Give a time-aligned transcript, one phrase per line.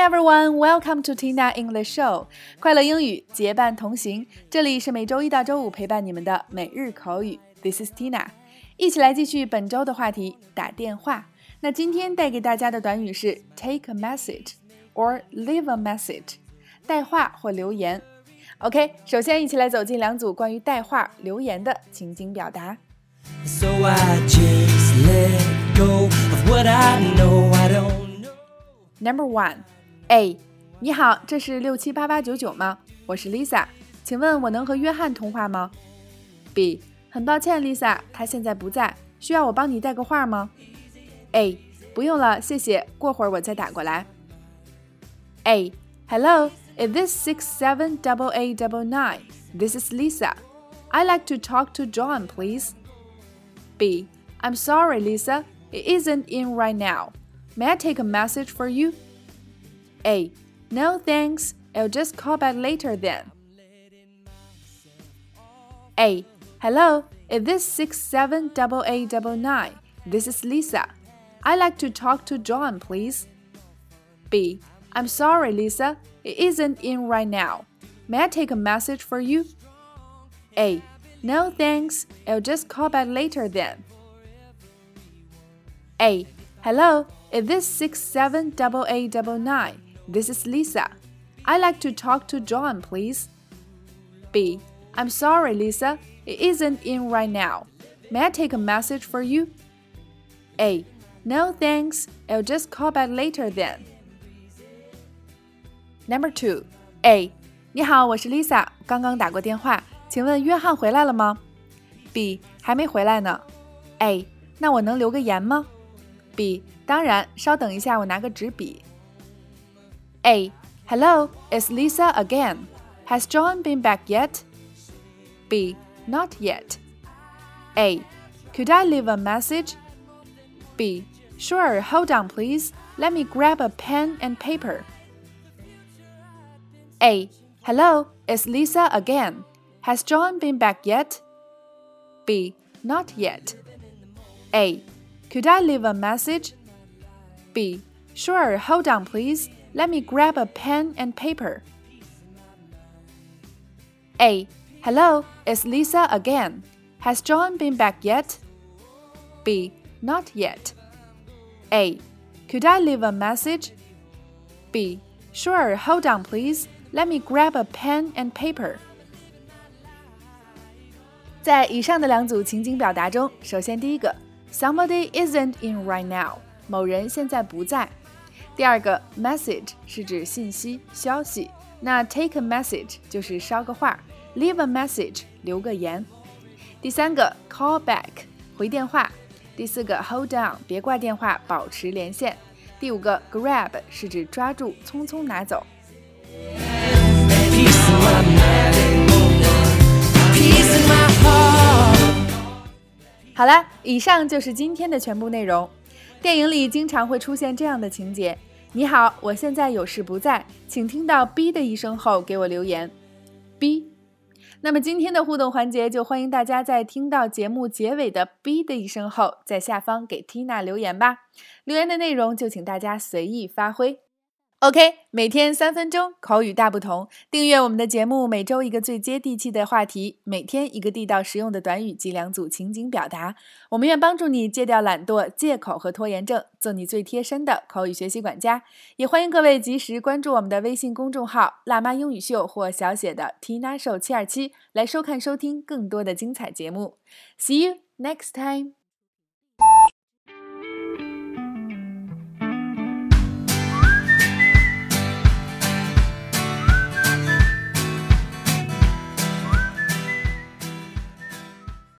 [0.00, 2.28] everyone, welcome to Tina English Show。
[2.58, 7.38] 快乐英语结伴同行，这里是每周一到周五陪伴你们的每日口语。
[7.60, 8.24] This is Tina，
[8.78, 11.26] 一起来继续本周的话题——打电话。
[11.60, 14.54] 那今天带给大家的短语是 take a message
[14.94, 16.36] or leave a message，
[16.86, 18.00] 带话或留言。
[18.58, 22.78] OK，首先一起来走进两组关于带话、留言的情景表达。
[23.44, 27.96] So I just let go of what I know I don't know.
[28.98, 29.56] Number one,
[30.10, 30.36] A，
[30.80, 32.78] 你好，这是六七八八九九吗？
[33.06, 33.66] 我是 Lisa，
[34.04, 35.70] 请问我能和约翰通话吗？
[36.54, 36.80] B，
[37.10, 40.50] 很抱歉，Lisa，他现在不在，需要我帮你带个话吗？
[41.32, 41.58] A，
[41.94, 44.06] 不用了，谢谢，过会儿我再打过来。
[45.44, 45.72] A,
[46.08, 49.20] hello, is this six seven double eight double nine?
[49.56, 50.34] This is Lisa.
[50.90, 52.74] I like to talk to John, please.
[53.76, 54.06] B.
[54.40, 55.44] I'm sorry, Lisa.
[55.72, 57.12] It isn't in right now.
[57.56, 58.92] May I take a message for you?
[60.05, 60.31] A.
[60.69, 63.31] No thanks, I'll just call back later then.
[65.99, 66.25] A.
[66.59, 69.73] Hello, is this 678899?
[70.05, 70.87] This is Lisa.
[71.43, 73.27] I'd like to talk to John, please.
[74.29, 74.59] B.
[74.93, 77.65] I'm sorry, Lisa, it isn't in right now.
[78.07, 79.45] May I take a message for you?
[80.57, 80.81] A.
[81.23, 83.83] No thanks, I'll just call back later then.
[86.01, 86.25] A.
[86.61, 89.90] Hello, is this 678899?
[90.10, 90.90] This is Lisa.
[91.44, 93.28] I like to talk to John, please.
[94.32, 94.60] B.
[94.94, 95.98] I'm sorry, Lisa.
[96.24, 97.66] It isn't in right now.
[98.10, 99.48] May I take a message for you?
[100.58, 100.84] A.
[101.24, 102.06] No, thanks.
[102.28, 103.84] I'll just call back later then.
[106.06, 106.64] Number two.
[107.02, 107.30] A.
[107.72, 109.82] 你好，我是 Lisa，刚刚打过电话。
[110.08, 111.38] 请问约翰回来了吗？
[112.12, 113.40] B 还没回来呢。
[113.98, 114.26] A
[114.58, 115.66] 那我能留个言吗？
[116.34, 118.82] B 当然，稍等一下，我拿个纸笔。
[120.25, 120.51] A
[120.85, 122.67] Hello, it's Lisa again.
[123.05, 124.43] Has John been back yet?
[125.49, 125.75] B
[126.07, 126.77] Not yet.
[127.77, 128.01] A
[128.53, 129.75] Could I leave a message?
[130.77, 131.05] B
[131.37, 132.73] Sure, hold on please.
[132.97, 134.85] Let me grab a pen and paper.
[137.01, 137.29] A
[137.63, 139.45] Hello, it's Lisa again.
[139.81, 141.21] Has John been back yet?
[142.25, 142.55] B.
[142.83, 143.55] Not yet.
[144.53, 144.81] A.
[145.29, 146.53] Could I leave a message?
[147.53, 147.81] B.
[148.13, 149.49] Sure, hold on, please.
[149.74, 151.62] Let me grab a pen and paper.
[154.20, 154.46] A.
[154.82, 156.62] Hello, it's Lisa again.
[157.00, 158.38] Has John been back yet?
[159.44, 159.72] B.
[160.00, 160.72] Not yet.
[161.70, 161.98] A.
[162.48, 163.72] Could I leave a message?
[164.72, 165.00] B.
[165.32, 166.68] Sure, hold on, please.
[166.92, 168.76] Let me grab a pen and paper.
[171.42, 174.14] 在以上的两组情景表达中，首先第一个，
[174.50, 177.88] somebody isn't in right now，某人现在不在。
[178.55, 183.99] 第二个，message 是指信息、消息，那 take a message 就是捎个话
[184.35, 186.05] ，leave a message 留个言。
[186.81, 188.25] 第三个，call back
[188.57, 189.11] 回电话。
[189.55, 192.35] 第四个，hold down 别挂电话，保持连线。
[192.79, 195.65] 第五个，grab 是指抓住，匆匆拿走。
[203.33, 205.69] 好了，以上就是今天的全部内容。
[206.21, 208.37] 电影里经常会出现这样的情节
[208.73, 212.91] ：“你好，我现在有事不在，请听到哔的一声后给我留言。
[213.59, 213.83] 哔。
[214.61, 221.17] 那么今天的互动环节就欢迎大家在听到节目结尾的哔的一声后，在下方给 Tina 留言吧。
[221.63, 223.97] 留言的内容就请大家随意发挥。
[224.61, 227.07] OK，每天三分钟，口语大不同。
[227.31, 233.35] 订阅我们的节目，每周一个最接地气的话题，每天一个地道实用的短语及两组情景表达。
[233.69, 238.61] 我们愿帮助你戒掉懒惰、借口和拖延症，做你最贴身的口语学习管家。
[238.97, 246.97] 也欢迎各位及时关注我们的微信公众号“辣妈英语秀”或小写的 Tina Show 七二七，来收看收听更多的精彩节目。
[247.39, 248.80] See you next time.